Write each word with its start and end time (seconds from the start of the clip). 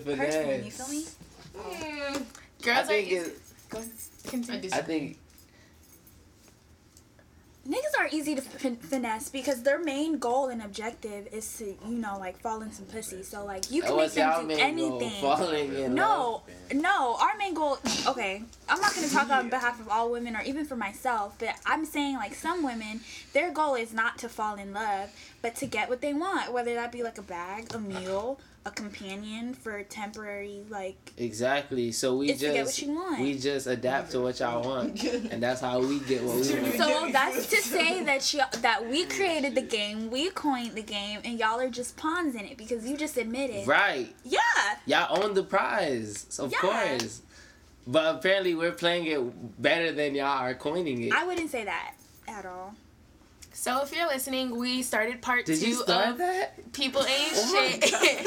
Easy 0.00 0.10
to 0.10 0.16
person. 0.16 0.64
You 0.64 0.70
feel 0.70 0.88
me? 0.88 1.04
Mm, 1.56 2.22
I 2.62 2.64
girls 2.64 2.88
are 2.88 2.94
easy. 2.96 3.32
Go. 3.70 3.82
Continue. 4.28 4.70
I 4.72 4.82
think 4.82 5.18
Niggas 7.68 7.98
are 8.00 8.08
easy 8.10 8.34
to 8.34 8.40
fin- 8.40 8.76
finesse 8.76 9.28
because 9.28 9.62
their 9.62 9.78
main 9.78 10.16
goal 10.18 10.48
and 10.48 10.62
objective 10.62 11.28
is 11.30 11.58
to, 11.58 11.66
you 11.86 11.98
know, 11.98 12.16
like 12.18 12.40
fall 12.40 12.62
in 12.62 12.72
some 12.72 12.86
pussy. 12.86 13.22
So 13.22 13.44
like 13.44 13.70
you 13.70 13.82
can 13.82 13.90
make 13.90 13.96
what's 13.98 14.14
them 14.14 14.40
do 14.40 14.46
main 14.46 14.56
goal? 14.56 15.00
anything. 15.02 15.20
Falling 15.20 15.74
in 15.74 15.94
No, 15.94 16.04
love. 16.08 16.42
no. 16.72 17.18
Our 17.20 17.36
main 17.36 17.52
goal. 17.52 17.76
Okay, 18.06 18.42
I'm 18.70 18.80
not 18.80 18.94
gonna 18.94 19.08
talk 19.08 19.28
on 19.28 19.50
behalf 19.50 19.78
of 19.80 19.88
all 19.90 20.10
women 20.10 20.34
or 20.34 20.40
even 20.46 20.64
for 20.64 20.76
myself, 20.76 21.34
but 21.38 21.56
I'm 21.66 21.84
saying 21.84 22.16
like 22.16 22.34
some 22.34 22.62
women, 22.62 23.02
their 23.34 23.52
goal 23.52 23.74
is 23.74 23.92
not 23.92 24.16
to 24.18 24.30
fall 24.30 24.54
in 24.56 24.72
love, 24.72 25.10
but 25.42 25.54
to 25.56 25.66
get 25.66 25.90
what 25.90 26.00
they 26.00 26.14
want, 26.14 26.50
whether 26.54 26.72
that 26.72 26.90
be 26.90 27.02
like 27.02 27.18
a 27.18 27.22
bag, 27.22 27.74
a 27.74 27.78
meal, 27.78 28.40
a 28.68 28.70
companion 28.70 29.54
for 29.54 29.82
temporary 29.82 30.62
like. 30.68 31.12
Exactly. 31.16 31.90
So 31.92 32.16
we 32.16 32.30
It's 32.30 32.40
get 32.40 32.54
just 32.54 32.80
what 32.80 32.88
you 32.88 32.94
want. 32.94 33.20
we 33.20 33.38
just 33.38 33.66
adapt 33.66 34.12
to 34.12 34.20
what 34.20 34.38
y'all 34.38 34.62
want, 34.62 35.02
and 35.32 35.42
that's 35.42 35.60
how 35.60 35.80
we 35.80 35.98
get 36.00 36.22
what 36.22 36.36
we 36.36 36.54
want. 36.60 36.74
So 36.76 37.08
that's 37.12 37.46
to 37.48 37.56
say 37.56 38.02
that 38.04 38.32
you 38.32 38.40
that 38.60 38.86
we 38.88 39.04
created 39.06 39.54
the 39.54 39.62
game, 39.62 40.10
we 40.10 40.30
coined 40.30 40.72
the 40.74 40.82
game, 40.82 41.20
and 41.24 41.38
y'all 41.38 41.58
are 41.60 41.70
just 41.70 41.96
pawns 41.96 42.34
in 42.34 42.42
it 42.44 42.56
because 42.56 42.86
you 42.88 42.96
just 42.96 43.16
admitted. 43.16 43.66
Right. 43.66 44.14
Yeah. 44.24 44.38
Y'all 44.86 45.22
own 45.24 45.34
the 45.34 45.42
prize, 45.42 46.38
of 46.38 46.52
Yeah. 46.52 46.58
course. 46.58 47.22
But 47.86 48.16
apparently, 48.16 48.54
we're 48.54 48.72
playing 48.72 49.06
it 49.06 49.60
better 49.62 49.92
than 49.92 50.14
y'all 50.14 50.26
are 50.44 50.54
coining 50.54 51.04
it. 51.04 51.12
I 51.14 51.24
wouldn't 51.24 51.50
say 51.50 51.64
that 51.64 51.94
at 52.28 52.44
all. 52.44 52.74
So 53.54 53.82
if 53.82 53.92
you're 53.96 54.06
listening, 54.06 54.56
we 54.56 54.82
started 54.82 55.20
part 55.20 55.46
Did 55.46 55.58
two 55.58 55.68
you 55.68 55.74
start 55.74 56.10
of 56.10 56.18
that? 56.18 56.72
people 56.72 57.02
ain't 57.02 57.32
Oh 57.34 57.78
shit. 57.90 58.26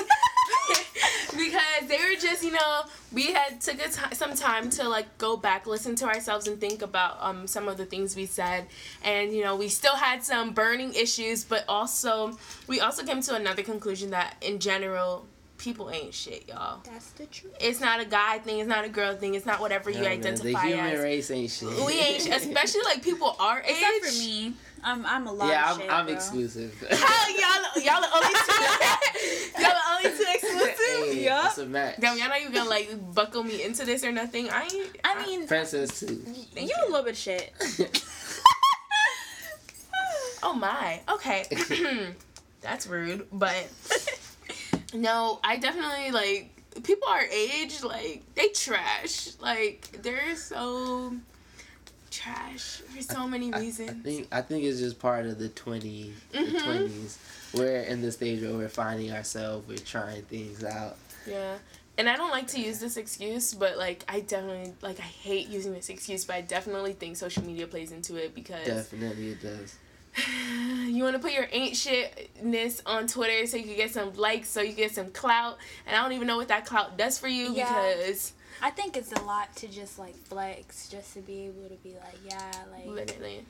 because 1.32 1.88
they 1.88 1.98
were 1.98 2.20
just, 2.20 2.44
you 2.44 2.52
know, 2.52 2.82
we 3.12 3.34
had 3.34 3.60
took 3.62 3.76
a 3.76 3.90
ti- 3.90 4.16
some 4.16 4.34
time 4.36 4.70
to 4.72 4.88
like 4.88 5.18
go 5.18 5.38
back, 5.38 5.66
listen 5.68 5.96
to 5.96 6.06
ourselves, 6.06 6.48
and 6.48 6.60
think 6.60 6.82
about 6.82 7.18
um 7.22 7.48
some 7.48 7.68
of 7.68 7.78
the 7.78 7.86
things 7.86 8.16
we 8.16 8.26
said, 8.26 8.68
and 9.04 9.34
you 9.34 9.44
know 9.44 9.56
we 9.56 9.68
still 9.70 9.96
had 9.96 10.24
some 10.24 10.54
burning 10.54 10.94
issues, 10.94 11.44
but 11.44 11.64
also 11.68 12.38
we 12.68 12.80
also 12.80 13.04
came 13.04 13.22
to 13.22 13.36
another 13.36 13.64
conclusion 13.64 14.12
that 14.12 14.36
in 14.42 14.60
general 14.60 15.26
people 15.58 15.92
ain't 15.92 16.12
shit, 16.14 16.48
y'all. 16.48 16.80
That's 16.84 17.12
the 17.12 17.28
truth. 17.28 17.54
It's 17.60 17.80
not 17.80 18.00
a 18.00 18.06
guy 18.06 18.40
thing. 18.40 18.58
It's 18.60 18.68
not 18.68 18.84
a 18.84 18.90
girl 18.90 19.16
thing. 19.16 19.36
It's 19.36 19.46
not 19.46 19.60
whatever 19.62 19.92
you 19.92 19.98
Yeah, 19.98 20.10
man, 20.10 20.20
identify 20.20 20.44
the 20.70 20.76
human 20.76 20.94
as. 20.94 21.00
race 21.00 21.30
ain't 21.30 21.52
shit. 21.52 21.70
We 21.86 22.00
ain't, 22.00 22.24
sh- 22.24 22.30
especially 22.32 22.82
like 22.86 23.04
people 23.04 23.36
our 23.40 23.62
age. 23.62 23.70
Except 24.00 24.06
for 24.06 24.20
me, 24.24 24.54
I'm 24.84 25.06
I'm 25.06 25.28
a 25.28 25.32
lot 25.32 25.50
Yeah, 25.50 25.70
of 25.70 25.76
I'm, 25.76 25.82
shit. 25.82 25.92
I'm 25.94 26.06
bro. 26.08 26.16
exclusive. 26.16 26.82
Hell, 26.90 27.30
y'all, 27.30 27.84
y'all 27.84 28.02
the 28.02 28.10
only 28.16 28.34
two. 28.34 29.62
y'all 29.62 29.70
the 29.70 29.92
only 29.92 30.06
exclusive. 30.08 30.11
Hey, 31.14 31.26
Yup. 31.26 31.44
That's 31.44 31.58
a 31.58 31.66
match. 31.66 31.96
Damn, 32.00 32.18
y'all 32.18 32.30
not 32.30 32.40
even 32.42 32.54
gonna 32.54 32.70
like 32.70 33.14
buckle 33.14 33.44
me 33.44 33.64
into 33.64 33.86
this 33.86 34.04
or 34.04 34.12
nothing. 34.12 34.50
I 34.50 34.64
ain't. 34.64 34.98
I 35.04 35.26
mean, 35.26 35.48
Princess 35.48 36.00
too. 36.00 36.16
Thank 36.54 36.70
you 36.70 36.76
a 36.88 36.90
little 36.90 37.06
bit 37.06 37.18
shit. 37.18 37.54
Oh 40.44 40.54
my. 40.54 41.02
Okay. 41.10 41.46
That's 42.62 42.88
rude, 42.88 43.28
but 43.32 43.68
no, 44.94 45.40
I 45.44 45.58
definitely 45.58 46.12
like 46.12 46.50
people 46.84 47.08
our 47.08 47.22
age. 47.22 47.84
Like 47.84 48.24
they 48.36 48.50
trash. 48.50 49.30
Like 49.40 50.00
they're 50.02 50.36
so 50.36 51.14
trash 52.12 52.82
for 52.94 53.02
so 53.02 53.28
many 53.28 53.52
I 53.54 53.60
reasons. 53.60 54.04
think 54.04 54.28
I 54.32 54.42
think 54.42 54.64
it's 54.66 54.80
just 54.80 55.00
part 55.00 55.26
of 55.26 55.40
the 55.40 55.50
20 55.50 56.14
the 56.32 56.38
Mhm. 56.38 56.60
20s. 56.64 57.18
We're 57.54 57.82
in 57.82 58.02
the 58.02 58.12
stage 58.12 58.42
where 58.44 58.54
we're 58.54 58.70
finding 58.70 59.12
ourselves, 59.12 59.68
we're 59.68 59.78
trying 59.78 60.22
things 60.24 60.64
out. 60.64 60.98
Yeah. 61.26 61.58
And 61.98 62.10
I 62.10 62.16
don't 62.16 62.32
like 62.32 62.48
to 62.48 62.60
use 62.60 62.80
this 62.80 62.98
excuse, 62.98 63.54
but 63.54 63.78
like 63.78 64.04
I 64.08 64.20
definitely 64.22 64.74
like 64.82 65.00
I 65.00 65.04
hate 65.04 65.48
using 65.48 65.74
this 65.74 65.90
excuse, 65.90 66.26
but 66.26 66.36
I 66.36 66.42
definitely 66.42 66.94
think 66.94 67.18
social 67.18 67.44
media 67.44 67.66
plays 67.68 67.92
into 67.92 68.16
it 68.16 68.36
because 68.36 68.66
Definitely 68.66 69.30
it 69.32 69.42
does. 69.42 69.76
you 70.88 71.04
want 71.04 71.16
to 71.16 71.20
put 71.22 71.32
your 71.32 71.48
ain't 71.52 71.74
shitness 71.74 72.82
on 72.86 73.08
Twitter 73.08 73.46
so 73.48 73.56
you 73.58 73.64
can 73.64 73.76
get 73.78 73.92
some 73.92 74.14
likes, 74.16 74.50
so 74.50 74.62
you 74.62 74.74
get 74.74 74.94
some 74.94 75.10
clout, 75.12 75.58
and 75.88 75.96
I 75.96 76.02
don't 76.04 76.12
even 76.12 76.28
know 76.28 76.36
what 76.38 76.50
that 76.50 76.66
clout 76.66 76.98
does 76.98 77.18
for 77.18 77.28
you 77.30 77.54
Yeah. 77.54 77.68
because 77.94 78.34
I 78.62 78.70
think 78.70 78.96
it's 78.98 79.12
a 79.12 79.22
lot 79.24 79.56
to 79.58 79.68
just 79.68 79.98
like 80.00 80.16
flex, 80.16 80.88
just 80.90 81.14
to 81.16 81.20
be 81.22 81.42
able 81.48 81.68
to 81.70 81.76
be 81.84 81.94
like, 81.96 82.18
yeah, 82.28 82.52
like 82.72 82.86
literally, 82.86 83.46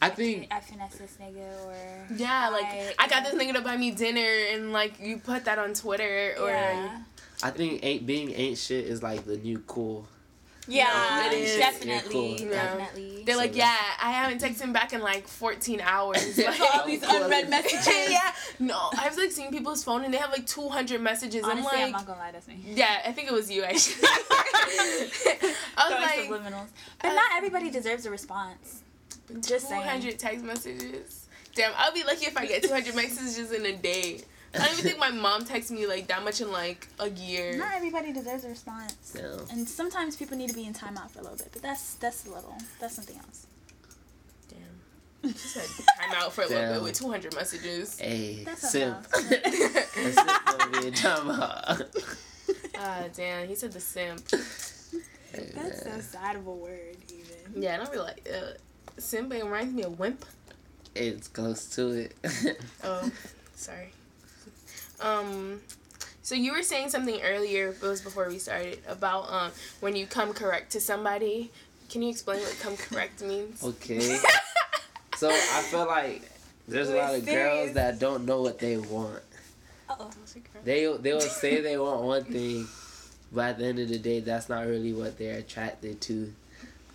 I 0.00 0.08
think 0.10 0.48
I 0.50 0.60
finesse 0.60 0.96
this 0.96 1.16
nigga 1.20 1.66
or 1.66 2.06
yeah, 2.16 2.48
like 2.50 2.64
I- 2.64 2.94
I 2.98 3.08
got 3.08 3.24
this 3.24 3.34
nigga 3.34 3.54
to 3.54 3.60
buy 3.60 3.76
me 3.76 3.90
dinner, 3.90 4.20
and 4.52 4.72
like 4.72 4.98
you 5.00 5.18
put 5.18 5.44
that 5.46 5.58
on 5.58 5.74
Twitter 5.74 6.34
or 6.40 6.48
yeah, 6.50 7.00
I 7.42 7.50
think 7.50 7.84
ain't 7.84 8.06
being 8.06 8.30
ain't 8.32 8.58
shit 8.58 8.84
is 8.86 9.02
like 9.02 9.24
the 9.24 9.36
new 9.36 9.58
cool. 9.66 10.06
Yeah, 10.70 11.26
it 11.26 11.32
is. 11.32 11.56
definitely, 11.56 12.38
cool. 12.38 12.48
definitely. 12.48 13.22
they're 13.24 13.36
like, 13.36 13.56
yeah, 13.56 13.76
I 14.00 14.12
haven't 14.12 14.40
texted 14.40 14.62
him 14.62 14.72
back 14.72 14.92
in 14.92 15.00
like 15.00 15.26
14 15.28 15.80
hours. 15.82 16.38
Like, 16.50 16.60
all 16.74 16.86
these 16.86 17.02
unread 17.02 17.50
messages. 17.56 18.10
yeah, 18.10 18.32
no, 18.58 18.90
I've 18.98 19.16
like 19.16 19.30
seen 19.30 19.50
people's 19.50 19.84
phone 19.84 20.04
and 20.04 20.12
they 20.12 20.18
have 20.18 20.30
like 20.30 20.46
200 20.46 21.00
messages. 21.00 21.44
Honestly, 21.44 21.58
I'm 21.58 21.64
like, 21.64 21.74
I'm 21.74 21.80
like, 21.80 21.92
not 21.92 22.06
gonna 22.06 22.18
lie, 22.18 22.32
that's 22.32 22.48
me. 22.48 22.58
yeah, 22.66 23.02
I 23.04 23.12
think 23.12 23.28
it 23.28 23.32
was 23.34 23.50
you 23.50 23.62
actually. 23.62 24.06
I 25.76 25.88
was 25.88 25.90
like, 25.90 26.28
subliminals. 26.28 26.68
But 27.02 27.10
not 27.10 27.32
uh, 27.32 27.36
everybody 27.36 27.70
deserves 27.70 28.06
a 28.06 28.10
response. 28.10 28.82
Just 29.40 29.68
saying. 29.68 29.82
200 29.82 30.18
text 30.18 30.44
messages. 30.44 31.26
Damn, 31.54 31.72
I'll 31.76 31.92
be 31.92 32.04
lucky 32.04 32.26
if 32.26 32.36
I 32.36 32.46
get 32.46 32.62
200 32.62 32.94
messages 32.94 33.52
in 33.52 33.66
a 33.66 33.76
day. 33.76 34.22
I 34.54 34.58
don't 34.58 34.72
even 34.72 34.84
think 34.84 34.98
my 34.98 35.10
mom 35.10 35.44
texts 35.44 35.70
me 35.70 35.86
like 35.86 36.08
that 36.08 36.24
much 36.24 36.40
in 36.40 36.50
like 36.50 36.88
a 36.98 37.08
year. 37.08 37.56
Not 37.56 37.74
everybody 37.74 38.12
deserves 38.12 38.44
a 38.44 38.48
response. 38.48 39.14
Yeah. 39.16 39.36
And 39.52 39.68
sometimes 39.68 40.16
people 40.16 40.36
need 40.36 40.48
to 40.48 40.54
be 40.56 40.64
in 40.66 40.74
timeout 40.74 41.10
for 41.10 41.20
a 41.20 41.22
little 41.22 41.38
bit, 41.38 41.50
but 41.52 41.62
that's 41.62 41.94
that's 41.94 42.26
a 42.26 42.30
little. 42.30 42.56
That's 42.80 42.94
something 42.96 43.16
else. 43.16 43.46
Damn. 44.48 45.32
Just 45.32 45.54
had 45.56 46.08
time 46.10 46.16
out 46.22 46.32
for 46.32 46.42
a 46.42 46.48
little 46.48 46.74
bit 46.74 46.82
with 46.82 46.94
200 46.94 47.34
messages. 47.34 47.98
Hey, 48.00 48.42
That's 48.44 48.68
simp. 48.70 49.06
something 49.06 49.40
That's 49.42 50.14
simp 50.14 50.64
over 50.64 50.80
here 50.80 50.90
talking. 50.90 51.86
Ah, 52.76 53.04
damn. 53.14 53.46
He 53.46 53.54
said 53.54 53.72
the 53.72 53.80
simp. 53.80 54.22
Hey, 55.32 55.48
That's 55.54 55.84
so 55.84 55.90
man. 55.90 56.02
sad 56.02 56.34
of 56.34 56.46
a 56.48 56.50
word, 56.50 56.96
even. 57.08 57.62
Yeah, 57.62 57.74
I 57.74 57.76
don't 57.76 57.90
really 57.92 58.02
like 58.04 58.28
uh, 58.28 58.54
simp. 58.98 59.32
It 59.32 59.44
reminds 59.44 59.72
me 59.72 59.84
of 59.84 59.96
wimp. 59.96 60.24
It's 60.96 61.28
close 61.28 61.66
to 61.76 61.90
it. 61.90 62.16
Oh, 62.82 63.08
sorry. 63.54 63.92
Um, 65.00 65.60
so 66.22 66.34
you 66.34 66.52
were 66.52 66.62
saying 66.62 66.90
something 66.90 67.20
earlier. 67.22 67.68
It 67.68 67.82
was 67.82 68.00
before 68.00 68.28
we 68.28 68.38
started 68.38 68.78
about 68.88 69.30
um 69.32 69.50
when 69.80 69.96
you 69.96 70.06
come 70.06 70.32
correct 70.32 70.72
to 70.72 70.80
somebody. 70.80 71.50
Can 71.88 72.02
you 72.02 72.10
explain 72.10 72.40
what 72.40 72.56
come 72.60 72.76
correct 72.76 73.22
means? 73.30 73.62
okay. 73.64 74.18
So 75.16 75.28
I 75.28 75.60
feel 75.68 75.86
like 75.86 76.22
there's 76.66 76.88
a 76.88 76.96
lot 76.96 77.14
of 77.14 77.24
serious? 77.24 77.52
girls 77.52 77.72
that 77.74 77.98
don't 77.98 78.24
know 78.24 78.40
what 78.40 78.58
they 78.58 78.78
want. 78.78 79.20
Uh 79.86 79.96
oh. 80.00 80.10
They 80.64 80.96
they'll 80.98 81.20
say 81.20 81.60
they 81.60 81.76
want 81.76 82.00
one 82.02 82.24
thing, 82.24 82.66
but 83.30 83.50
at 83.50 83.58
the 83.58 83.66
end 83.66 83.80
of 83.80 83.88
the 83.90 83.98
day, 83.98 84.20
that's 84.20 84.48
not 84.48 84.66
really 84.66 84.94
what 84.94 85.18
they're 85.18 85.36
attracted 85.36 86.00
to. 86.02 86.32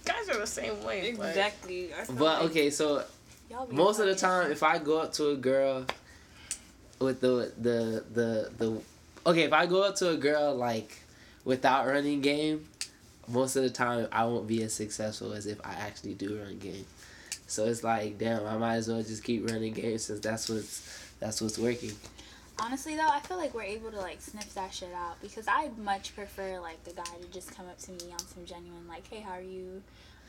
Guys 0.06 0.28
are 0.30 0.40
the 0.40 0.48
same 0.48 0.84
way. 0.84 1.10
Exactly. 1.10 1.94
I 1.94 2.06
feel 2.06 2.16
But 2.16 2.42
okay, 2.46 2.72
so 2.72 3.04
most 3.70 4.00
of 4.00 4.08
the 4.08 4.16
time, 4.16 4.52
if 4.52 4.64
I 4.64 4.80
go 4.80 5.02
up 5.02 5.14
to 5.14 5.30
a 5.30 5.36
girl 5.36 5.86
with 7.00 7.22
the 7.22 7.52
the 7.60 8.04
the 8.14 8.52
the 8.58 8.82
okay, 9.26 9.44
if 9.44 9.54
I 9.54 9.66
go 9.66 9.84
up 9.84 9.96
to 9.96 10.10
a 10.10 10.18
girl 10.18 10.56
like 10.56 11.00
without 11.44 11.88
running 11.88 12.22
game, 12.22 12.68
most 13.28 13.56
of 13.56 13.64
the 13.64 13.70
time 13.70 14.08
I 14.12 14.26
won't 14.26 14.48
be 14.48 14.64
as 14.64 14.74
successful 14.74 15.34
as 15.34 15.46
if 15.46 15.60
I 15.66 15.74
actually 15.74 16.14
do 16.14 16.40
run 16.40 16.58
game. 16.60 16.86
So 17.48 17.66
it's 17.66 17.84
like, 17.84 18.18
damn, 18.18 18.46
I 18.46 18.58
might 18.58 18.76
as 18.76 18.88
well 18.88 19.02
just 19.04 19.24
keep 19.24 19.50
running 19.50 19.74
game 19.74 19.98
since 19.98 20.20
that's 20.20 20.50
what's 20.50 21.12
that's 21.20 21.42
what's 21.42 21.58
working. 21.58 21.92
Honestly 22.58 22.96
though, 22.96 23.10
I 23.10 23.20
feel 23.20 23.38
like 23.38 23.54
we're 23.54 23.64
able 23.64 23.92
to 23.92 24.00
like 24.00 24.22
sniff 24.22 24.54
that 24.56 24.74
shit 24.74 24.94
out 24.96 25.22
because 25.22 25.48
I'd 25.48 25.78
much 25.78 26.16
prefer 26.16 26.60
like 26.60 26.84
the 26.86 26.94
guy 26.94 27.04
to 27.04 27.28
just 27.32 27.56
come 27.56 27.68
up 27.68 27.78
to 27.80 27.92
me 27.92 28.12
on 28.12 28.20
some 28.20 28.46
genuine 28.46 28.88
like, 28.88 29.08
hey, 29.10 29.20
how 29.20 29.34
are 29.34 29.42
you, 29.42 29.82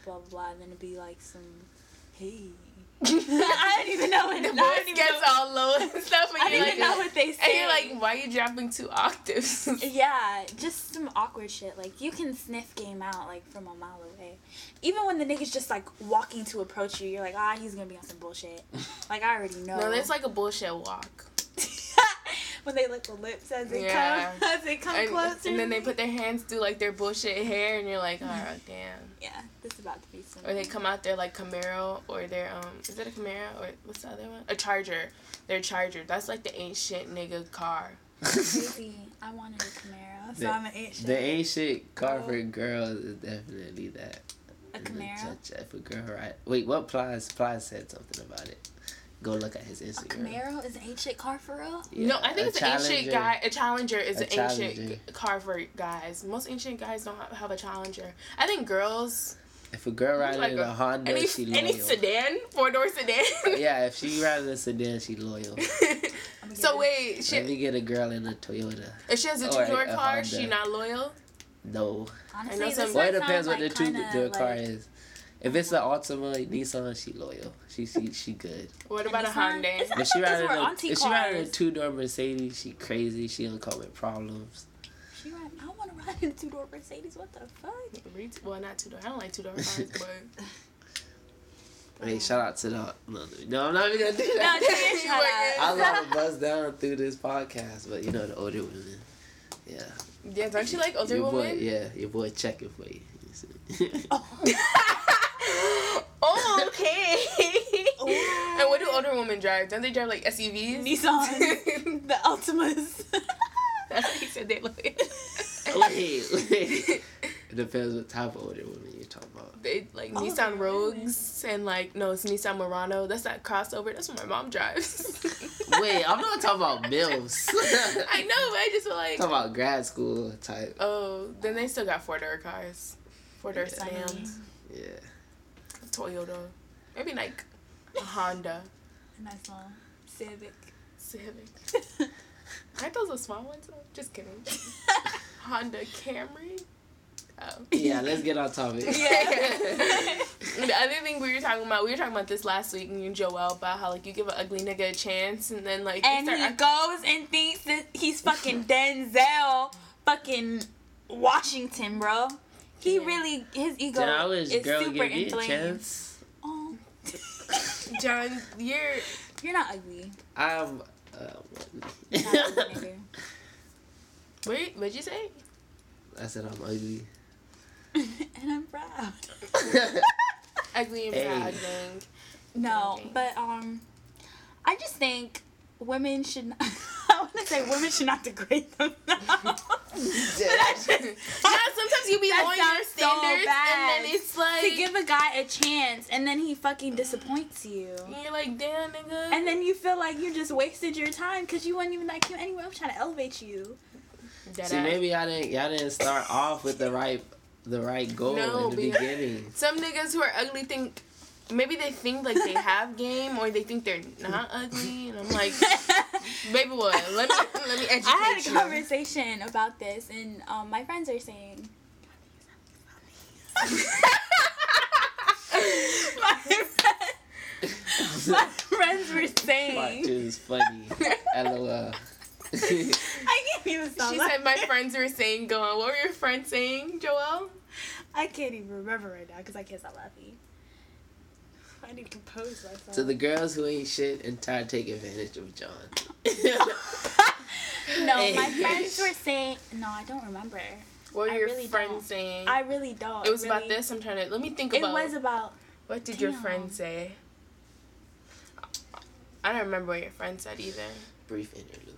blah 0.05 0.19
blah 0.19 0.49
blah, 0.49 0.55
than 0.59 0.71
to 0.71 0.77
be 0.77 0.97
like 0.99 1.21
some, 1.21 1.43
hey. 2.19 2.49
I 3.05 3.83
don't 3.85 3.93
even 3.93 4.11
know 4.11 4.27
what 4.27 4.43
The 4.43 4.49
I 4.63 4.83
voice 4.85 4.95
gets 4.97 5.13
know- 5.13 5.27
all 5.29 5.53
low 5.53 5.75
and 5.81 5.91
stuff, 6.03 6.33
I 6.35 6.47
and 6.47 6.51
don't 6.51 6.53
you're 6.53 6.67
even 6.67 6.81
like, 6.81 6.91
know 6.91 6.97
what 6.99 7.15
they 7.15 7.33
say. 7.33 7.43
and 7.45 7.55
you're 7.59 7.69
like, 7.69 8.03
why 8.03 8.15
are 8.15 8.17
you 8.17 8.33
dropping 8.33 8.71
two 8.71 8.91
octaves? 8.91 9.69
Yeah, 9.83 10.45
just 10.57 10.95
some 10.95 11.11
awkward 11.15 11.51
shit. 11.51 11.77
Like 11.77 12.01
you 12.01 12.11
can 12.11 12.35
sniff 12.35 12.75
game 12.75 13.03
out 13.03 13.27
like 13.29 13.47
from 13.51 13.67
a 13.67 13.75
mile 13.75 14.01
away. 14.17 14.37
Even 14.83 15.05
when 15.07 15.19
the 15.19 15.25
nigga's 15.25 15.51
just 15.51 15.71
like 15.71 15.85
walking 16.01 16.45
to 16.47 16.61
approach 16.61 17.01
you, 17.01 17.09
you're 17.09 17.23
like, 17.23 17.35
ah, 17.37 17.57
he's 17.61 17.75
gonna 17.75 17.87
be 17.87 17.97
on 17.97 18.03
some 18.03 18.19
bullshit. 18.19 18.63
like 19.11 19.23
I 19.23 19.37
already 19.37 19.57
know. 19.61 19.79
no, 19.79 19.91
that's 19.91 20.09
like 20.11 20.25
a 20.25 20.29
bullshit 20.29 20.75
walk. 20.75 21.27
When 22.67 22.75
they 22.75 22.89
lick 22.89 23.05
the 23.05 23.15
lips 23.15 23.51
as 23.53 23.69
they 23.69 23.85
Yeah. 23.85 24.33
come 24.41 24.49
as 24.59 24.65
they 24.65 24.77
come 24.77 24.97
And, 24.97 25.09
closer. 25.09 25.49
and 25.49 25.59
then 25.59 25.69
they 25.71 25.81
put 25.81 25.97
their 25.97 26.09
hands 26.11 26.43
through 26.43 26.61
like 26.61 26.79
their 26.81 26.91
bullshit 26.93 27.47
hair, 27.47 27.79
and 27.79 27.89
you're 27.89 27.99
like, 27.99 28.21
oh 28.23 28.27
damn. 28.67 28.99
Yeah, 29.23 29.41
this 29.63 29.73
is 29.75 29.81
about 29.81 30.03
to 30.03 30.09
be 30.13 30.23
some. 30.23 30.45
Or 30.45 30.53
they 30.53 30.65
come 30.65 30.85
out 30.85 31.03
there 31.05 31.17
like 31.17 31.37
Camaro, 31.37 32.01
or 32.09 32.27
their 32.27 32.53
um, 32.55 32.71
is 32.89 32.99
it 32.99 33.07
a 33.07 33.11
Camaro 33.11 33.61
or 33.61 33.69
what's 33.85 34.03
the 34.03 34.09
other 34.09 34.25
one? 34.29 34.43
A 34.49 34.57
Charger. 34.57 35.11
Their 35.47 35.61
Charger. 35.61 36.03
That's 36.07 36.29
like 36.29 36.43
the 36.43 36.55
ain't 36.61 36.77
shit 36.77 37.09
nigga 37.15 37.51
car. 37.53 37.93
Crazy. 38.23 38.97
I 39.23 39.33
wanted 39.33 39.63
a 39.63 39.65
Camaro, 39.65 40.35
so 40.35 40.41
The- 40.41 40.49
I'm 40.51 40.67
an 40.67 40.73
eight 40.75 40.95
shit. 40.97 41.07
The 41.07 41.19
ancient 41.19 41.95
car 41.95 42.21
for 42.23 42.41
girls 42.43 42.91
is 42.99 43.15
definitely 43.17 43.89
that. 43.91 44.21
A 44.75 44.79
Camaro. 44.81 45.23
touch 45.23 45.59
If 45.59 45.73
a 45.73 45.79
girl 45.79 46.15
right. 46.15 46.35
Wait, 46.45 46.67
what 46.67 46.89
Plies? 46.89 47.31
Plies 47.33 47.67
said 47.67 47.91
something 47.91 48.25
about 48.27 48.49
it. 48.49 48.69
Go 49.23 49.33
look 49.33 49.57
at 49.57 49.63
his 49.63 49.81
A 49.81 49.85
Instagram. 49.85 50.29
Camaro 50.29 50.65
is 50.65 50.77
an 50.77 50.83
ancient 50.87 51.17
car 51.17 51.39
for 51.39 51.57
real. 51.57 51.83
Yeah, 51.91 52.09
no, 52.09 52.19
I 52.23 52.33
think 52.33 52.47
a 52.47 52.49
it's 52.49 52.63
an 52.63 52.81
ancient 52.81 53.11
guy. 53.11 53.41
A 53.43 53.49
challenger 53.51 53.99
is 53.99 54.21
A 54.21 54.25
an 54.25 54.41
ancient 54.41 54.75
Challenger. 54.77 54.95
g- 54.95 55.13
car 55.13 55.41
for 55.41 55.61
guys. 55.77 56.23
Most 56.25 56.49
ancient 56.51 56.79
guys 56.79 57.05
don't 57.05 57.19
have, 57.19 57.33
have 57.33 57.51
a 57.51 57.57
challenger. 57.57 58.13
I 58.39 58.47
think 58.47 58.67
girls. 58.69 59.37
If 59.73 59.87
a 59.87 59.91
girl 59.91 60.19
rides 60.21 60.39
Like 60.39 60.53
a- 60.53 60.63
a 60.63 60.67
Honda, 60.67 61.11
Any 61.11 61.27
she 61.27 61.45
loyal. 61.47 61.59
any 61.59 61.73
sedan, 61.73 62.39
four 62.51 62.71
door 62.71 62.89
sedan. 62.89 63.25
yeah, 63.59 63.87
if 63.87 63.97
she 63.97 64.23
rides 64.23 64.47
a 64.47 64.57
sedan, 64.57 65.01
she 65.01 65.17
loyal. 65.17 65.57
So 66.55 66.71
get 66.71 66.79
wait, 66.79 67.15
Let 67.17 67.25
she, 67.25 67.41
me 67.41 67.57
get 67.57 67.75
a 67.75 67.81
girl 67.81 68.13
in 68.13 68.25
a 68.29 68.33
Toyota. 68.35 68.93
if 69.11 69.19
she 69.19 69.27
has 69.27 69.43
a 69.43 69.49
Or 69.49 69.67
two 69.67 69.73
door 69.73 69.85
car, 69.87 69.97
Honda. 70.23 70.25
she 70.29 70.47
not 70.47 70.71
loyal. 70.71 71.13
No. 71.65 72.07
Honestly, 72.33 72.61
know 72.61 72.67
this 72.67 72.77
some- 72.77 72.95
Well, 72.95 73.09
it 73.09 73.13
one 73.15 73.21
depends 73.21 73.49
what 73.49 73.59
the 73.59 73.65
like 73.67 73.75
two 73.75 73.85
kinda 73.87 74.09
door 74.13 74.29
car 74.31 74.55
is. 74.55 74.87
If 75.41 75.55
it's 75.55 75.71
an 75.73 75.83
Altima 75.83 76.35
Nissan, 76.49 76.97
she 77.03 77.13
loyal. 77.13 77.53
She 77.69 77.87
she 77.87 78.13
she 78.13 78.33
good. 78.33 78.69
What 78.89 79.07
about 79.07 79.25
a 79.25 79.27
this 79.27 79.35
Hyundai? 79.37 79.81
it's- 79.81 79.91
If 80.01 80.07
she 80.09 80.21
thought 80.23 80.49
riding 80.49 80.89
a, 80.89 80.93
if 80.93 80.99
she 80.99 81.09
riding 81.09 81.43
a 81.43 81.47
two 81.47 81.71
door 81.71 81.91
Mercedes, 81.91 82.59
she 82.61 82.73
crazy. 82.73 83.29
She 83.29 83.47
don't 83.47 83.61
come 83.61 83.79
with 83.79 83.93
problems. 83.95 84.67
She 85.23 85.31
ride, 85.31 85.51
I 85.63 85.67
want 85.67 85.91
to 85.91 86.05
ride 86.07 86.17
in 86.23 86.31
a 86.31 86.33
two 86.33 86.49
door 86.51 86.67
Mercedes. 86.73 87.17
What 87.17 87.33
the 87.33 87.41
fuck? 87.63 87.73
Well, 88.45 88.61
not 88.61 88.79
two 88.79 88.91
door. 88.91 88.99
I 89.05 89.09
don't 89.09 89.19
like 89.19 89.33
two 89.33 89.43
door 89.43 89.53
cars, 89.53 89.81
but 91.99 92.09
Hey, 92.09 92.19
shout 92.19 92.41
out 92.41 92.57
to 92.59 92.69
the 92.71 92.95
no, 93.09 93.25
no 93.49 93.67
I'm 93.69 93.75
not 93.75 93.89
even 93.93 93.99
gonna 94.07 94.17
do 94.17 94.27
No, 94.29 94.35
that. 94.37 94.61
just 94.61 95.07
I 95.61 95.73
love 95.73 96.09
to 96.09 96.15
buzz 96.15 96.37
down 96.39 96.73
through 96.75 96.97
this 96.97 97.17
podcast, 97.17 97.89
but 97.91 98.05
you 98.05 98.13
know 98.13 98.27
the 98.27 98.37
older 98.37 98.63
women. 98.63 99.01
Yeah. 99.67 99.83
yeah, 100.33 100.49
don't 100.49 100.71
you 100.73 100.79
like 100.79 100.95
older 100.97 101.17
your 101.17 101.31
women? 101.31 101.57
boy, 101.57 101.63
yeah, 101.63 101.89
your 101.95 102.09
boy 102.11 102.31
checking 102.31 102.69
for 102.71 102.85
you. 102.85 103.01
oh, 106.23 106.65
okay. 106.69 107.25
and 108.61 108.69
what 108.69 108.79
do 108.81 108.87
older 108.91 109.03
women 109.17 109.41
drive? 109.41 109.69
Don't 109.69 109.83
they 109.83 109.93
drive 109.93 110.09
like 110.09 110.25
SUVs? 110.25 110.83
Nissan, 110.85 112.07
the 112.09 112.15
Altimas. 112.25 113.05
That's 113.91 114.05
what 114.09 114.17
he 114.19 114.27
said 114.27 114.49
they 114.49 114.61
look. 114.61 114.77
wait, 114.83 116.25
wait. 116.51 117.03
It 117.49 117.55
depends 117.55 117.95
what 117.95 118.09
type 118.09 118.35
of 118.35 118.43
older 118.43 118.63
women 118.65 118.93
you're 118.95 119.05
talking 119.05 119.29
about. 119.35 119.63
They 119.63 119.87
like 119.95 120.13
Oh, 120.17 120.21
Nissan 120.21 120.59
really? 120.59 120.99
Rogues 120.99 121.45
and 121.49 121.65
like 121.65 121.95
no, 121.95 122.11
it's 122.11 122.25
Nissan 122.25 122.57
Murano. 122.59 123.07
That's 123.07 123.23
that 123.23 123.45
crossover. 123.45 123.93
That's 123.95 124.09
what 124.09 124.19
my 124.19 124.27
mom 124.27 124.51
drives. 124.51 125.23
Wait, 125.81 126.05
I'm 126.09 126.21
not 126.21 126.41
talking 126.41 126.61
about 126.61 126.91
mills. 126.91 127.49
I 127.49 128.23
know, 128.23 128.51
but 128.51 128.59
I 128.59 128.69
just 128.73 128.87
feel 128.87 128.97
like 128.97 129.17
talking 129.19 129.33
about 129.33 129.53
grad 129.55 129.87
school 129.87 130.33
type. 130.43 130.77
oh, 130.81 131.29
then 131.41 131.55
they 131.55 131.69
still 131.69 131.85
got 131.87 132.03
four 132.03 132.19
door 132.19 132.39
cars, 132.39 132.97
four 133.41 133.53
door 133.53 133.67
Funny. 133.67 133.91
sedans, 133.93 134.39
Yeah. 134.75 134.83
Toyota, 135.93 136.37
maybe 136.97 137.15
like 137.15 137.45
a 137.97 138.01
Honda 138.05 138.63
nice 139.23 139.49
one. 139.49 139.75
Civic. 140.07 140.53
Civic. 140.99 141.47
Aren't 142.83 142.95
those 142.95 143.09
the 143.09 143.19
small 143.19 143.43
ones? 143.43 143.67
though? 143.67 143.75
Just 143.95 144.13
kidding. 144.13 144.31
Honda 145.43 145.79
Camry. 145.85 146.61
Oh. 147.41 147.45
Yeah, 147.71 148.01
let's 148.01 148.23
get 148.23 148.39
on 148.39 148.51
topic. 148.51 148.85
Yeah. 148.97 150.65
the 150.67 150.73
other 150.75 150.95
thing 151.03 151.21
we 151.21 151.35
were 151.35 151.41
talking 151.41 151.67
about, 151.67 151.85
we 151.85 151.91
were 151.91 151.97
talking 151.97 152.13
about 152.15 152.27
this 152.29 152.45
last 152.47 152.73
week, 152.73 152.89
me 152.91 153.07
and 153.07 153.15
Joel, 153.15 153.53
about 153.53 153.79
how 153.79 153.91
like 153.91 154.07
you 154.07 154.13
give 154.13 154.27
an 154.29 154.35
ugly 154.39 154.61
nigga 154.61 154.91
a 154.91 154.95
chance, 154.95 155.51
and 155.51 155.65
then 155.67 155.85
like 155.85 156.05
And 156.05 156.27
start 156.27 156.39
he 156.39 156.45
act- 156.47 156.59
goes 156.59 157.01
and 157.07 157.29
thinks 157.29 157.61
that 157.65 157.87
he's 157.93 158.23
fucking 158.23 158.65
Denzel, 158.65 159.73
fucking 160.07 160.63
Washington, 161.11 161.99
bro. 161.99 162.29
He 162.81 162.97
Yeah. 162.97 163.05
really 163.05 163.45
his 163.53 163.79
ego 163.79 164.01
Then 164.01 164.09
I 164.09 164.27
wish 164.27 164.51
is 164.51 164.65
girl 164.65 164.81
super 164.85 164.93
give 165.07 165.13
me 165.13 165.21
a 165.23 165.25
inflamed. 165.25 165.47
chance. 165.49 166.16
Oh, 168.09 168.29
John, 168.29 168.43
you're 168.59 168.79
you're 169.43 169.53
not 169.53 169.71
ugly. 169.75 170.11
I'm. 170.37 170.83
Uh, 171.13 171.27
not 172.13 172.59
ugly, 172.77 172.95
wait, 174.47 174.77
what'd 174.77 174.95
you 174.95 175.03
say? 175.03 175.31
I 176.21 176.27
said 176.27 176.45
I'm 176.45 176.63
ugly. 176.63 177.07
and 177.95 178.07
I'm 178.53 178.63
proud. 178.65 179.13
Ugly 180.75 181.07
and 181.07 181.15
Hey. 181.15 181.25
proud 181.27 181.53
gang. 181.55 182.03
No, 182.55 182.95
Okay. 182.99 183.11
but 183.15 183.37
um, 183.39 183.81
I 184.65 184.77
just 184.77 184.97
think 184.97 185.41
women 185.79 186.23
should. 186.23 186.47
Not, 186.49 186.59
I 187.09 187.21
want 187.21 187.33
to 187.39 187.47
say 187.47 187.63
women 187.63 187.91
should 187.91 188.07
not 188.07 188.23
degrade 188.23 188.71
themselves. 188.73 188.97
but 189.09 189.63
I 189.97 190.75
just, 190.75 190.89
yeah, 190.91 191.07
sometimes 191.75 192.09
you 192.11 192.21
be 192.21 192.29
That 192.29 192.43
lowering 192.45 192.59
your 192.59 192.67
sounds 192.67 192.89
so 192.89 192.99
standards, 192.99 193.45
bad. 193.47 193.73
and 193.73 193.81
then 193.81 193.86
it's 193.86 193.86
like 194.39 194.63
to 194.63 194.77
give 194.77 194.95
a 194.95 195.05
guy 195.05 195.35
a 195.37 195.45
chance, 195.45 196.09
and 196.11 196.27
then 196.27 196.39
he 196.39 196.55
fucking 196.55 196.95
disappoints 196.95 197.65
you. 197.67 197.95
and 198.07 198.17
you're 198.23 198.33
like, 198.33 198.57
damn, 198.59 198.91
nigga. 198.91 199.33
And 199.33 199.47
then 199.47 199.63
you 199.63 199.75
feel 199.75 199.99
like 199.99 200.19
you 200.19 200.33
just 200.35 200.53
wasted 200.53 200.97
your 200.97 201.09
time 201.11 201.43
because 201.45 201.67
you 201.67 201.77
weren't 201.77 201.93
even 201.93 202.07
that 202.09 202.21
cute 202.23 202.39
anyway. 202.41 202.63
I'm 202.65 202.71
trying 202.71 202.91
to 202.93 202.99
elevate 202.99 203.43
you. 203.43 203.77
Dead 204.55 204.67
See, 204.69 204.77
ass. 204.77 204.85
maybe 204.85 205.09
y'all 205.09 205.27
didn't 205.27 205.51
y'all 205.51 205.69
didn't 205.71 205.91
start 205.91 206.25
off 206.31 206.63
with 206.65 206.79
the 206.79 206.91
right 206.93 207.23
the 207.65 207.81
right 207.81 208.15
goal 208.15 208.37
No, 208.37 208.69
in 208.71 208.77
the 208.77 208.91
beginning. 208.93 209.47
some 209.55 209.79
niggas 209.79 210.13
who 210.13 210.23
are 210.23 210.33
ugly 210.39 210.63
think 210.63 211.03
maybe 211.53 211.75
they 211.77 211.91
think 211.91 212.25
like 212.25 212.37
they 212.37 212.53
have 212.53 212.97
game 212.97 213.39
or 213.39 213.51
they 213.51 213.63
think 213.65 213.85
they're 213.85 214.01
not 214.21 214.49
ugly, 214.53 215.09
and 215.11 215.19
I'm 215.19 215.29
like, 215.31 215.53
baby, 216.53 216.71
what? 216.71 216.95
Let 217.13 217.29
me 217.29 217.35
let 217.67 217.79
me 217.81 217.87
educate 217.91 218.07
I 218.07 218.17
had 218.35 218.39
a 218.39 218.49
you. 218.49 218.57
conversation 218.57 219.43
about 219.43 219.79
this, 219.81 220.09
and 220.11 220.43
um, 220.49 220.71
my 220.71 220.85
friends 220.85 221.09
are 221.09 221.19
saying. 221.19 221.69
my, 226.23 226.35
friend, 226.45 226.67
my 228.29 228.47
friends 228.47 229.13
were 229.13 229.27
Fuck, 229.27 229.39
saying. 229.41 230.03
this 230.03 230.11
is 230.11 230.39
funny. 230.39 230.85
LOL. 231.37 231.93
I 232.53 232.57
can't 232.57 233.67
even 233.67 233.91
stop. 233.91 234.13
She 234.13 234.19
said 234.19 234.45
my 234.45 234.57
friends 234.67 234.97
were 234.97 235.09
saying, 235.09 235.49
"Go 235.49 235.63
on." 235.63 235.79
What 235.79 235.89
were 235.89 235.97
your 235.97 236.13
friends 236.13 236.49
saying, 236.49 237.01
Joelle? 237.01 237.49
I 238.15 238.27
can't 238.29 238.55
even 238.55 238.71
remember 238.71 239.11
right 239.11 239.29
now 239.29 239.39
because 239.39 239.57
I 239.57 239.63
can't 239.63 239.81
stop 239.81 239.97
laughing. 239.97 240.37
I 241.89 241.93
need 241.93 242.05
to 242.05 242.11
compose 242.11 242.65
myself. 242.65 242.93
to 242.93 243.05
the 243.05 243.15
girls 243.15 243.55
who 243.55 243.67
ain't 243.67 243.87
shit 243.87 244.25
and 244.25 244.41
try 244.43 244.63
to 244.63 244.69
take 244.69 244.89
advantage 244.89 245.37
of 245.37 245.55
John. 245.55 245.71
no, 248.01 248.35
my 248.35 248.51
friends 248.51 248.99
were 248.99 249.15
saying. 249.15 249.59
No, 249.75 249.89
I 249.89 250.05
don't 250.05 250.25
remember. 250.25 250.61
What 251.17 251.29
were 251.29 251.33
I 251.35 251.39
your 251.39 251.47
really 251.47 251.67
friends 251.67 251.91
don't. 251.93 252.03
saying? 252.05 252.47
I 252.47 252.61
really 252.61 252.93
don't. 252.93 253.27
it 253.27 253.31
was 253.31 253.43
about 253.45 253.69
this. 253.69 253.91
I'm 253.91 254.01
trying 254.03 254.23
to 254.23 254.31
let 254.31 254.39
me 254.41 254.51
think 254.51 254.75
about. 254.77 254.91
It 254.91 254.93
was 255.05 255.15
about. 255.15 255.55
what 255.87 256.05
did 256.05 256.21
your 256.21 256.33
friend 256.35 256.71
say? 256.71 257.13
I 259.43 259.53
don't 259.53 259.63
remember 259.63 259.93
what 259.93 260.03
your 260.03 260.11
friend 260.11 260.39
said 260.39 260.61
either. 260.61 260.83
Brief 261.27 261.55
interlude. 261.55 261.93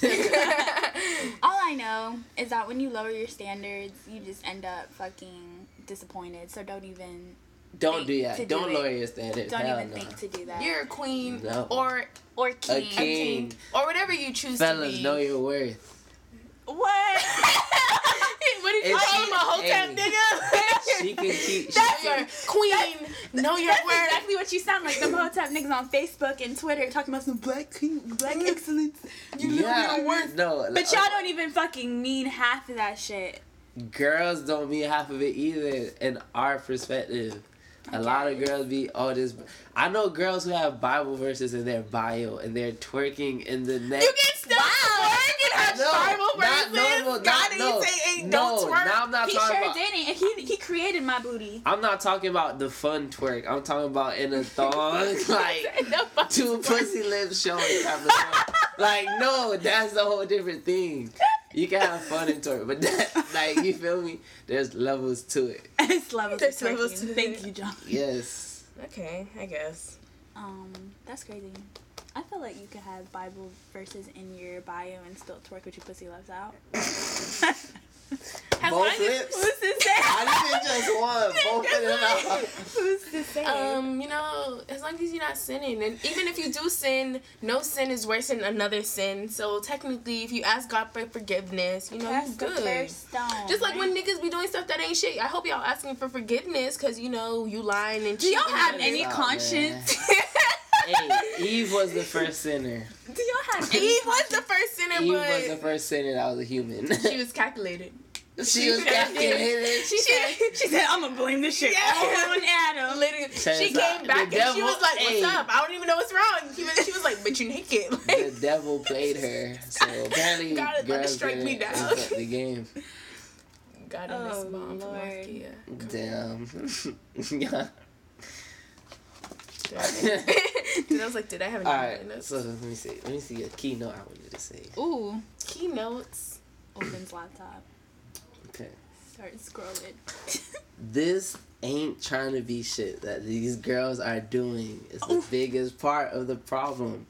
All 1.42 1.56
I 1.60 1.74
know 1.74 2.20
is 2.36 2.50
that 2.50 2.68
when 2.68 2.78
you 2.78 2.88
lower 2.90 3.10
your 3.10 3.26
standards, 3.26 3.94
you 4.08 4.20
just 4.20 4.46
end 4.46 4.64
up 4.64 4.92
fucking 4.92 5.66
disappointed. 5.86 6.50
So 6.50 6.62
don't 6.62 6.84
even 6.84 7.34
Don't 7.78 8.06
do 8.06 8.22
that. 8.22 8.36
do 8.36 8.46
Don't 8.46 8.70
it. 8.70 8.74
lower 8.74 8.90
your 8.90 9.06
standards. 9.08 9.50
don't 9.50 9.62
Hell 9.62 9.80
even 9.80 9.90
no. 9.90 9.96
think 9.96 10.16
to 10.18 10.28
do 10.28 10.44
that. 10.46 10.62
You're 10.62 10.82
a 10.82 10.86
queen, 10.86 11.42
No. 11.42 11.66
or 11.68 12.04
or 12.36 12.52
king. 12.52 12.76
A 12.76 12.80
king. 12.82 13.48
king. 13.48 13.52
or 13.74 13.86
whatever 13.86 14.12
you 14.12 14.32
choose 14.32 14.58
Fellas, 14.58 14.90
to 14.92 14.96
be. 14.98 15.02
know 15.02 15.16
your 15.16 15.40
worth. 15.40 16.04
What? 16.66 17.24
what 18.90 18.90
did 18.90 18.90
you 18.90 18.96
If 18.96 19.02
call 19.02 19.24
him 19.24 19.32
a 19.32 19.36
hotep 19.36 19.96
nigga? 19.96 20.68
She 21.02 21.14
can 21.14 21.24
keep. 21.24 21.72
She 21.72 22.04
your 22.04 22.26
queen. 22.46 22.96
Know 23.32 23.56
your 23.56 23.72
That's 23.72 23.80
exactly 23.82 24.34
what 24.36 24.52
you 24.52 24.60
sound 24.60 24.84
like. 24.84 25.00
The 25.00 25.16
Hotep 25.16 25.50
niggas 25.50 25.70
on 25.70 25.88
Facebook 25.88 26.44
and 26.44 26.56
Twitter 26.56 26.90
talking 26.90 27.14
about 27.14 27.24
some 27.24 27.38
black 27.38 27.70
black 27.70 28.36
mm. 28.36 28.48
excellence. 28.48 28.98
You 29.38 29.48
know 29.48 29.62
yeah, 29.62 29.96
your 29.96 30.06
worth. 30.06 30.36
no. 30.36 30.68
But 30.72 30.92
y'all 30.92 31.08
don't 31.08 31.26
even 31.26 31.50
fucking 31.50 32.02
mean 32.02 32.26
half 32.26 32.68
of 32.68 32.76
that 32.76 32.98
shit. 32.98 33.40
girls 33.90 34.42
don't 34.42 34.70
mean 34.70 34.88
half 34.88 35.10
of 35.10 35.22
it 35.22 35.34
either 35.36 35.90
in 36.00 36.18
our 36.34 36.58
perspective. 36.58 37.42
A 37.92 38.00
lot 38.00 38.28
of 38.28 38.44
girls 38.44 38.66
be 38.66 38.88
all 38.90 39.14
this. 39.14 39.34
I 39.74 39.88
know 39.88 40.08
girls 40.08 40.44
who 40.44 40.50
have 40.50 40.80
Bible 40.80 41.16
verses 41.16 41.52
in 41.52 41.64
their 41.64 41.82
bio 41.82 42.36
and 42.36 42.56
they're 42.56 42.72
twerking 42.72 43.44
in 43.44 43.64
the 43.64 43.80
neck. 43.80 44.02
You 44.02 44.12
can 44.16 44.36
still 44.36 44.58
Wow. 44.58 44.91
Twerk 45.78 46.08
and 46.08 46.18
No, 46.18 46.26
Bible 46.34 46.40
not 46.40 46.68
verses. 46.68 47.02
normal, 47.04 47.20
God 47.20 47.24
not- 47.24 47.50
didn't 47.50 47.58
no, 47.68 47.80
say 47.82 48.10
ain't 48.18 48.28
no, 48.28 48.30
don't 48.38 48.70
twerk. 48.72 48.84
now 48.86 49.02
I'm 49.04 49.10
not 49.10 49.28
He 49.28 49.34
talking 49.36 49.56
sure 49.56 49.62
about. 49.64 49.74
didn't. 49.74 50.08
And 50.08 50.16
he 50.16 50.42
he 50.44 50.56
created 50.56 51.02
my 51.02 51.18
booty. 51.20 51.62
I'm 51.66 51.80
not 51.80 52.00
talking 52.00 52.30
about 52.30 52.58
the 52.58 52.70
fun 52.70 53.08
twerk. 53.10 53.46
I'm 53.48 53.62
talking 53.62 53.86
about 53.86 54.16
in 54.18 54.32
a 54.34 54.44
thong, 54.44 54.94
like 55.28 55.86
No 55.90 56.04
two 56.28 56.58
twerk. 56.58 56.66
pussy 56.66 57.02
lips 57.02 57.40
showing 57.40 57.62
type 57.82 58.04
of. 58.04 58.54
Like 58.78 59.06
no, 59.18 59.56
that's 59.56 59.94
a 59.96 60.04
whole 60.04 60.24
different 60.26 60.64
thing. 60.64 61.10
You 61.54 61.68
can 61.68 61.82
have 61.82 62.00
fun 62.02 62.28
in 62.30 62.40
twerk, 62.40 62.66
but 62.66 62.80
that, 62.80 63.26
like 63.34 63.62
you 63.64 63.74
feel 63.74 64.00
me? 64.00 64.20
There's 64.46 64.74
levels 64.74 65.22
to 65.34 65.48
it. 65.48 65.68
it's 65.78 66.12
levels. 66.14 66.40
There's 66.40 66.62
of 66.62 66.68
levels 66.70 66.92
twerking. 66.94 67.06
to 67.08 67.14
Thank 67.14 67.36
it. 67.40 67.46
you, 67.46 67.52
John. 67.52 67.74
Yes. 67.86 68.64
Okay, 68.84 69.26
I 69.38 69.44
guess. 69.46 69.98
Um, 70.34 70.72
that's 71.04 71.24
crazy. 71.24 71.52
I 72.14 72.22
feel 72.22 72.40
like 72.40 72.60
you 72.60 72.66
could 72.70 72.82
have 72.82 73.10
Bible 73.12 73.50
verses 73.72 74.06
in 74.14 74.34
your 74.36 74.60
bio 74.62 74.98
and 75.06 75.18
still 75.18 75.38
twerk 75.48 75.64
with 75.64 75.76
your 75.76 75.84
pussy 75.84 76.08
left 76.08 76.30
out. 76.30 76.54
As 78.62 78.70
long 78.70 78.82
Both 78.82 78.92
as- 78.92 78.98
lips. 79.00 79.34
Who's 79.42 79.74
to 79.74 79.80
say? 79.82 79.90
I 79.96 80.50
didn't 80.52 80.84
just 80.84 81.00
one. 81.00 81.32
Both 81.44 81.74
of 81.74 81.82
them 81.82 81.98
out. 82.04 82.38
Who's 82.76 83.10
to 83.10 83.24
say? 83.24 83.44
Um, 83.44 84.00
you 84.02 84.08
know, 84.08 84.60
as 84.68 84.82
long 84.82 84.94
as 84.96 85.12
you're 85.12 85.22
not 85.22 85.38
sinning, 85.38 85.82
and 85.82 85.98
even 86.04 86.28
if 86.28 86.38
you 86.38 86.52
do 86.52 86.68
sin, 86.68 87.22
no 87.40 87.62
sin 87.62 87.90
is 87.90 88.06
worse 88.06 88.28
than 88.28 88.42
another 88.44 88.82
sin. 88.82 89.28
So 89.30 89.60
technically, 89.60 90.22
if 90.24 90.30
you 90.30 90.42
ask 90.42 90.68
God 90.68 90.88
for 90.92 91.06
forgiveness, 91.06 91.90
you 91.90 91.98
know, 92.00 92.10
Cast 92.10 92.28
you 92.42 92.48
the 92.48 92.54
good. 92.54 92.62
first 92.62 93.08
stone. 93.08 93.48
Just 93.48 93.62
like 93.62 93.76
when 93.76 93.96
niggas 93.96 94.20
be 94.20 94.28
doing 94.28 94.46
stuff 94.46 94.66
that 94.68 94.78
ain't 94.80 94.96
shit. 94.96 95.18
I 95.18 95.26
hope 95.28 95.46
y'all 95.46 95.62
asking 95.64 95.96
for 95.96 96.10
forgiveness 96.10 96.76
because 96.76 97.00
you 97.00 97.08
know 97.08 97.46
you 97.46 97.62
lying 97.62 98.06
and 98.06 98.20
cheating. 98.20 98.36
Do 98.38 98.44
cheating. 98.44 98.56
y'all 98.56 98.64
have 98.64 98.74
any 98.78 99.00
Stop, 99.04 99.12
conscience? 99.14 99.96
Hey, 100.86 101.44
Eve 101.44 101.72
was 101.72 101.92
the 101.92 102.02
first 102.02 102.40
sinner. 102.40 102.86
Do 103.12 103.22
y'all 103.22 103.60
have 103.60 103.74
any 103.74 103.86
Eve 103.86 104.00
was 104.06 104.28
the 104.28 104.42
first 104.42 104.74
sinner, 104.76 104.96
Eve 105.00 105.12
but 105.12 105.28
was 105.40 105.48
the 105.48 105.56
first 105.56 105.86
sinner 105.88 106.12
that 106.14 106.26
was 106.30 106.40
a 106.40 106.44
human. 106.44 106.86
she 107.00 107.16
was 107.16 107.32
calculated. 107.32 107.92
she 108.44 108.70
was 108.70 108.82
calculated. 108.84 109.84
She 109.84 109.98
said, 109.98 110.34
She 110.54 110.68
said, 110.68 110.86
"I'm 110.88 111.02
gonna 111.02 111.14
blame 111.16 111.42
this 111.42 111.58
shit 111.58 111.72
Yeah. 111.72 111.92
all 111.96 112.06
on 112.32 112.40
Adam." 112.44 112.98
literally, 112.98 113.28
Turns 113.28 113.58
she 113.58 113.74
out 113.78 113.98
came 113.98 114.06
back 114.06 114.30
the 114.30 114.40
and 114.42 114.54
she 114.56 114.62
was 114.62 114.80
like, 114.80 114.96
"What's 115.00 115.08
hey. 115.10 115.22
up? 115.24 115.46
I 115.54 115.60
don't 115.66 115.74
even 115.76 115.86
know 115.86 115.96
what's 115.96 116.12
wrong." 116.12 116.54
He 116.54 116.64
was, 116.64 116.72
she 116.84 116.92
was 116.92 117.04
like, 117.04 117.22
"But 117.22 117.38
you 117.38 117.48
naked." 117.50 117.90
the 117.90 118.38
devil 118.40 118.78
played 118.80 119.16
her. 119.18 119.54
So 119.68 119.86
apparently, 120.06 120.54
God 120.54 120.74
is 120.78 120.84
about 120.84 120.92
to 120.94 120.98
girls 121.02 121.14
strike 121.14 121.38
me 121.38 121.58
down. 121.58 121.74
accept 121.74 122.16
the 122.16 122.26
game. 122.26 122.66
Got 123.90 124.10
in 124.10 124.24
this 124.24 124.36
Oh, 124.38 124.50
bomb 124.50 124.80
from 124.80 124.88
Lord. 124.88 125.46
Damn. 125.88 126.46
yeah. 127.40 127.66
Dude, 130.88 131.00
I 131.00 131.04
was 131.04 131.14
like, 131.14 131.28
did 131.28 131.42
I 131.42 131.46
have 131.48 131.60
any 131.62 131.70
All 131.70 131.76
right. 131.76 132.08
notes? 132.08 132.26
So 132.28 132.36
let 132.36 132.60
me 132.62 132.74
see. 132.74 132.90
Let 133.04 133.12
me 133.12 133.20
see 133.20 133.42
a 133.42 133.48
keynote 133.48 133.94
I 133.94 133.98
wanted 133.98 134.30
to 134.30 134.38
say. 134.40 134.62
Ooh, 134.78 135.20
Keynotes. 135.44 136.38
opens 136.76 137.12
laptop. 137.12 137.62
Okay. 138.48 138.68
Start 139.12 139.36
scrolling. 139.38 139.94
This 140.84 141.36
ain't 141.62 142.02
trying 142.02 142.32
to 142.32 142.40
be 142.40 142.64
shit 142.64 143.02
that 143.02 143.24
these 143.24 143.54
girls 143.56 144.00
are 144.00 144.18
doing. 144.18 144.84
Is 144.90 145.00
the 145.02 145.14
Oof. 145.14 145.30
biggest 145.30 145.78
part 145.78 146.12
of 146.12 146.26
the 146.26 146.34
problem. 146.34 147.06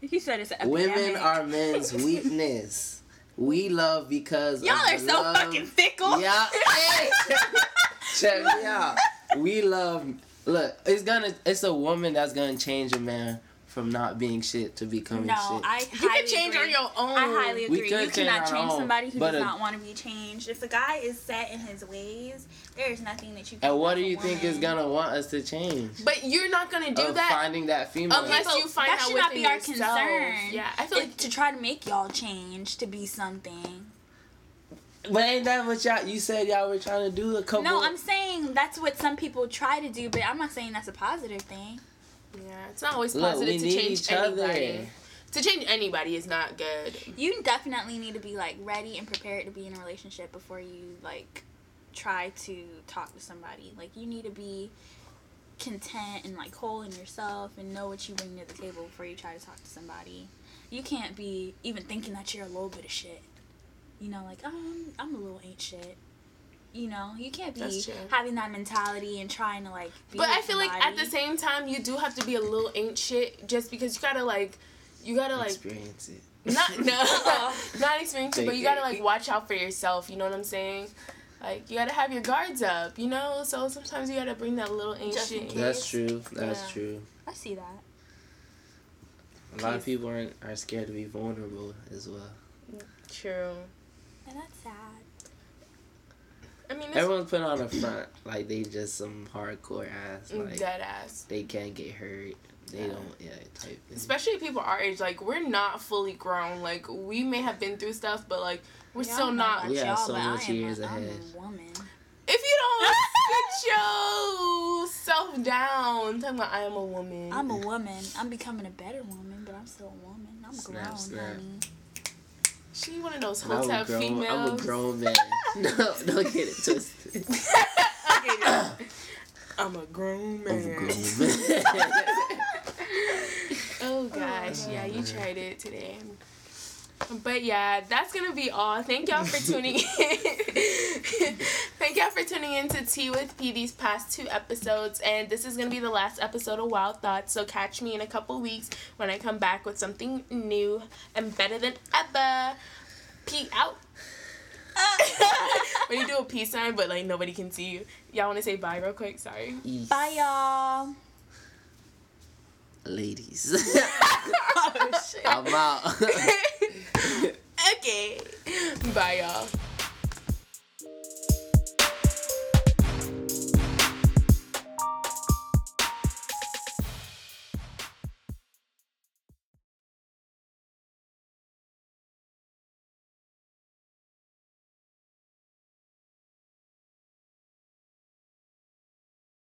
he 0.00 0.18
said 0.18 0.40
it's 0.40 0.50
an 0.50 0.68
Women 0.68 1.14
are 1.16 1.44
men's 1.46 1.92
weakness. 2.04 3.02
We 3.36 3.68
love 3.68 4.08
because 4.08 4.64
Y'all 4.64 4.74
of 4.74 4.92
are 4.94 4.98
so 4.98 5.22
love. 5.22 5.36
fucking 5.36 5.66
fickle. 5.66 6.20
Yeah. 6.20 6.46
Hey, 6.74 7.08
check 8.16 8.42
me 8.42 8.64
out. 8.64 8.96
We 9.36 9.62
love. 9.62 10.12
Look, 10.44 10.76
it's 10.86 11.02
gonna. 11.02 11.34
It's 11.46 11.62
a 11.62 11.72
woman 11.72 12.14
that's 12.14 12.32
gonna 12.32 12.56
change 12.56 12.92
a 12.92 12.98
man 13.00 13.40
from 13.66 13.90
not 13.90 14.18
being 14.18 14.42
shit 14.42 14.76
to 14.76 14.84
becoming 14.84 15.24
No, 15.26 15.34
shit. 15.34 15.62
I 15.64 15.78
You 15.92 15.98
can 15.98 16.26
change 16.26 16.54
agree. 16.54 16.64
on 16.66 16.70
your 16.82 16.90
own. 16.94 17.16
I 17.16 17.42
highly 17.46 17.64
agree. 17.64 17.78
could 17.88 17.90
You 17.90 17.96
change 17.96 18.12
cannot 18.12 18.40
our 18.42 18.46
change 18.46 18.70
own, 18.70 18.78
somebody 18.80 19.08
who 19.08 19.18
does 19.18 19.34
a- 19.34 19.40
not 19.40 19.60
want 19.60 19.80
to 19.80 19.82
be 19.82 19.94
changed. 19.94 20.50
If 20.50 20.62
a 20.62 20.68
guy 20.68 20.96
is 20.96 21.18
set 21.18 21.50
in 21.50 21.58
his 21.60 21.82
ways, 21.86 22.46
there 22.76 22.90
is 22.92 23.00
nothing 23.00 23.34
that 23.34 23.50
you 23.50 23.56
can 23.56 23.70
and 23.70 23.80
what 23.80 23.94
do 23.94 24.02
do 24.02 24.08
you 24.10 24.16
for 24.18 24.24
think 24.24 24.44
is 24.44 24.58
gonna 24.58 24.86
want 24.86 25.12
us 25.12 25.28
to 25.28 25.40
change? 25.42 26.04
But 26.04 26.22
you're 26.22 26.50
not 26.50 26.70
gonna 26.70 26.92
do 26.92 27.00
of 27.00 27.14
that 27.14 27.30
finding 27.32 27.64
that 27.66 27.94
female. 27.94 28.18
unless 28.22 28.44
but 28.44 28.58
you 28.58 28.68
find 28.68 28.88
that 28.90 29.00
out 29.00 29.06
should 29.08 29.16
not 29.16 29.32
be 29.32 29.46
our 29.46 29.54
yourself. 29.54 29.78
concern. 29.78 30.36
Yeah, 30.50 30.66
I 30.76 30.86
feel 30.86 30.98
It- 30.98 31.04
like 31.04 31.16
to 31.16 31.30
try 31.30 31.50
to 31.52 31.58
make 31.58 31.86
y'all 31.86 32.10
change 32.10 32.76
to 32.76 32.86
be 32.86 33.06
something. 33.06 33.71
But 35.10 35.22
ain't 35.22 35.44
that 35.44 35.66
what 35.66 35.84
y'all? 35.84 36.06
You 36.06 36.20
said 36.20 36.46
y'all 36.48 36.68
were 36.68 36.78
trying 36.78 37.10
to 37.10 37.14
do 37.14 37.36
a 37.36 37.42
couple. 37.42 37.64
No, 37.64 37.82
I'm 37.82 37.96
saying 37.96 38.54
that's 38.54 38.78
what 38.78 38.96
some 38.96 39.16
people 39.16 39.48
try 39.48 39.80
to 39.80 39.88
do, 39.88 40.08
but 40.08 40.22
I'm 40.24 40.38
not 40.38 40.52
saying 40.52 40.72
that's 40.72 40.88
a 40.88 40.92
positive 40.92 41.42
thing. 41.42 41.80
yeah, 42.36 42.68
it's 42.70 42.82
not 42.82 42.94
always 42.94 43.14
positive 43.14 43.60
we 43.60 43.70
to 43.70 43.76
change 43.76 44.00
each 44.00 44.12
anybody. 44.12 44.78
other. 44.78 44.86
To 45.32 45.42
change 45.42 45.64
anybody 45.66 46.14
is 46.14 46.26
not 46.26 46.58
good. 46.58 46.94
You 47.16 47.42
definitely 47.42 47.98
need 47.98 48.14
to 48.14 48.20
be 48.20 48.36
like 48.36 48.56
ready 48.62 48.98
and 48.98 49.06
prepared 49.06 49.46
to 49.46 49.50
be 49.50 49.66
in 49.66 49.74
a 49.74 49.78
relationship 49.78 50.30
before 50.30 50.60
you 50.60 50.96
like 51.02 51.44
try 51.94 52.32
to 52.42 52.64
talk 52.86 53.14
to 53.14 53.20
somebody. 53.20 53.72
Like 53.76 53.96
you 53.96 54.06
need 54.06 54.24
to 54.24 54.30
be 54.30 54.70
content 55.58 56.24
and 56.24 56.36
like 56.36 56.54
whole 56.54 56.82
in 56.82 56.92
yourself 56.92 57.52
and 57.56 57.72
know 57.72 57.88
what 57.88 58.08
you 58.08 58.14
bring 58.14 58.38
to 58.38 58.46
the 58.46 58.60
table 58.62 58.84
before 58.84 59.06
you 59.06 59.16
try 59.16 59.34
to 59.34 59.44
talk 59.44 59.56
to 59.56 59.68
somebody. 59.68 60.28
You 60.70 60.82
can't 60.82 61.16
be 61.16 61.54
even 61.62 61.82
thinking 61.84 62.14
that 62.14 62.34
you're 62.34 62.44
a 62.44 62.48
little 62.48 62.68
bit 62.68 62.84
of 62.84 62.90
shit. 62.90 63.22
You 64.02 64.10
know, 64.10 64.24
like 64.24 64.44
um, 64.44 64.86
I'm 64.98 65.14
a 65.14 65.18
little 65.18 65.40
ain't 65.44 65.60
shit. 65.60 65.96
You 66.72 66.88
know, 66.88 67.12
you 67.16 67.30
can't 67.30 67.54
be 67.54 67.84
having 68.10 68.34
that 68.34 68.50
mentality 68.50 69.20
and 69.20 69.30
trying 69.30 69.62
to 69.64 69.70
like. 69.70 69.92
Be 70.10 70.18
But 70.18 70.28
I 70.28 70.40
feel 70.40 70.56
like 70.56 70.72
at 70.72 70.96
the 70.96 71.04
same 71.06 71.36
time, 71.36 71.68
you 71.68 71.80
do 71.80 71.96
have 71.96 72.16
to 72.16 72.26
be 72.26 72.34
a 72.34 72.40
little 72.40 72.72
ain't 72.74 72.98
shit 72.98 73.46
just 73.46 73.70
because 73.70 73.94
you 73.94 74.02
gotta 74.02 74.24
like, 74.24 74.58
you 75.04 75.14
gotta 75.14 75.36
like 75.36 75.50
experience 75.50 76.08
it. 76.08 76.20
not 76.52 76.78
no 76.84 77.52
not 77.78 78.00
experience 78.02 78.36
it, 78.38 78.46
but 78.46 78.56
you 78.56 78.64
gotta 78.64 78.80
like 78.80 79.00
watch 79.04 79.28
out 79.28 79.46
for 79.46 79.54
yourself. 79.54 80.10
You 80.10 80.16
know 80.16 80.24
what 80.24 80.34
I'm 80.34 80.42
saying? 80.42 80.88
Like 81.40 81.70
you 81.70 81.78
gotta 81.78 81.92
have 81.92 82.12
your 82.12 82.22
guards 82.22 82.60
up. 82.60 82.98
You 82.98 83.06
know, 83.06 83.42
so 83.44 83.68
sometimes 83.68 84.10
you 84.10 84.16
gotta 84.16 84.34
bring 84.34 84.56
that 84.56 84.72
little 84.72 84.96
ain't 84.96 85.12
Just 85.12 85.30
in 85.30 85.40
shit. 85.42 85.48
case. 85.50 85.58
That's 85.58 85.88
true. 85.88 86.22
That's 86.32 86.62
Yeah. 86.62 86.72
true. 86.72 87.02
I 87.28 87.34
see 87.34 87.54
that. 87.54 87.78
A 89.58 89.62
lot 89.62 89.76
of 89.76 89.84
people 89.84 90.08
are 90.08 90.28
are 90.42 90.56
scared 90.56 90.88
to 90.88 90.92
be 90.92 91.04
vulnerable 91.04 91.72
as 91.92 92.08
well. 92.08 92.30
True. 93.08 93.54
And 94.32 94.40
that's 94.40 94.58
sad. 94.60 94.72
I 96.70 96.74
mean, 96.74 96.88
it's 96.88 96.96
Everyone's 96.96 97.28
putting 97.28 97.44
on 97.44 97.60
a 97.60 97.68
front 97.68 98.08
like 98.24 98.48
they 98.48 98.62
just 98.62 98.94
some 98.96 99.26
hardcore 99.34 99.86
ass. 99.88 100.30
Mm, 100.32 100.48
like 100.50 100.58
dead 100.58 100.80
ass. 100.80 101.26
they 101.28 101.42
can't 101.42 101.74
get 101.74 101.92
hurt. 101.92 102.34
They 102.70 102.78
Yeah. 102.86 102.86
don't. 102.94 103.14
Yeah, 103.20 103.30
type. 103.54 103.62
thing. 103.88 103.96
Especially 103.96 104.38
people 104.38 104.62
our 104.62 104.80
age, 104.80 104.98
like 105.00 105.20
we're 105.20 105.46
not 105.46 105.82
fully 105.82 106.14
grown. 106.14 106.62
Like 106.62 106.86
we 106.88 107.22
may 107.24 107.42
have 107.42 107.58
been 107.60 107.76
through 107.76 107.92
stuff, 107.92 108.24
but 108.26 108.40
like 108.40 108.62
we're 108.94 109.02
Yeah, 109.02 109.12
still 109.12 109.26
don't 109.26 109.36
not. 109.36 109.58
about 109.58 109.70
We 109.70 109.76
have 109.78 109.86
y'all, 109.88 109.96
so 109.96 110.12
but 110.14 110.22
I 110.22 110.30
much 110.34 110.48
am 110.48 110.54
years 110.56 110.78
a, 110.78 110.86
I'm 110.86 110.96
ahead. 110.96 111.20
a 111.34 111.38
woman. 111.38 111.72
If 112.26 112.40
you 112.40 112.58
don't 112.60 112.96
sit 113.60 113.70
yourself 113.70 115.42
down, 115.44 116.20
talking 116.20 116.36
about 116.38 116.52
I 116.52 116.60
am 116.60 116.72
a 116.72 116.84
woman. 116.84 117.30
I'm 117.32 117.50
a 117.50 117.56
woman. 117.56 118.02
I'm 118.16 118.30
becoming 118.30 118.64
a 118.64 118.70
better 118.70 119.02
woman, 119.02 119.42
but 119.44 119.54
I'm 119.54 119.66
still 119.66 119.88
a 119.88 120.06
woman. 120.06 120.28
I'm 120.46 120.54
Snap, 120.54 120.84
grown, 120.84 120.96
snap. 120.96 121.26
honey. 121.34 121.58
She 122.72 123.00
one 123.00 123.12
of 123.14 123.20
those 123.20 123.42
And 123.44 123.52
I'm 123.52 123.62
hotel 123.62 123.84
grown. 123.84 124.00
females. 124.00 124.50
I'm 124.50 124.58
a 124.58 124.62
grown 124.62 125.00
man. 125.00 125.14
no, 125.56 125.94
don't 126.06 126.32
get 126.32 126.48
it 126.48 126.64
twisted. 126.64 127.24
I'm 129.58 129.76
a 129.76 129.86
grown 129.86 130.42
I'm 130.48 130.56
a 130.56 130.74
grown 130.74 131.18
man. 131.18 131.62
Oh 133.84 134.04
gosh, 134.06 134.66
oh, 134.68 134.70
yeah, 134.70 134.86
you 134.86 135.02
tried 135.02 135.36
it 135.36 135.58
today. 135.58 135.96
But 137.22 137.42
yeah, 137.42 137.80
that's 137.88 138.12
gonna 138.12 138.34
be 138.34 138.50
all. 138.50 138.82
Thank 138.82 139.08
y'all 139.08 139.24
for 139.24 139.44
tuning 139.44 139.76
in. 139.76 139.82
Thank 141.78 141.96
y'all 141.96 142.10
for 142.10 142.24
tuning 142.24 142.54
in 142.54 142.68
to 142.68 142.84
Tea 142.84 143.10
with 143.10 143.36
P 143.36 143.52
these 143.52 143.72
past 143.72 144.12
two 144.12 144.28
episodes, 144.28 145.00
and 145.04 145.28
this 145.28 145.44
is 145.44 145.56
gonna 145.56 145.70
be 145.70 145.78
the 145.78 145.90
last 145.90 146.22
episode 146.22 146.58
of 146.58 146.70
Wild 146.70 147.00
Thoughts. 147.00 147.32
So 147.32 147.44
catch 147.44 147.82
me 147.82 147.94
in 147.94 148.00
a 148.00 148.06
couple 148.06 148.40
weeks 148.40 148.70
when 148.96 149.10
I 149.10 149.18
come 149.18 149.38
back 149.38 149.66
with 149.66 149.78
something 149.78 150.24
new 150.30 150.82
and 151.14 151.36
better 151.36 151.58
than 151.58 151.74
ever. 151.94 152.56
Pee 153.26 153.48
out. 153.52 153.76
when 155.88 156.00
you 156.00 156.06
do 156.06 156.16
a 156.18 156.24
peace 156.24 156.52
sign, 156.52 156.74
but 156.74 156.88
like 156.88 157.04
nobody 157.04 157.32
can 157.32 157.50
see 157.50 157.70
you. 157.70 157.86
Y'all 158.12 158.26
want 158.26 158.38
to 158.38 158.42
say 158.42 158.56
bye 158.56 158.78
real 158.78 158.92
quick? 158.92 159.18
Sorry. 159.18 159.54
Bye, 159.88 160.14
y'all. 160.16 160.94
Ladies, 162.84 163.54
oh, 164.56 164.90
shit. 165.08 165.22
I'm 165.24 165.46
out. 165.54 166.42
Bye, 168.94 169.18
y'all. 169.20 169.61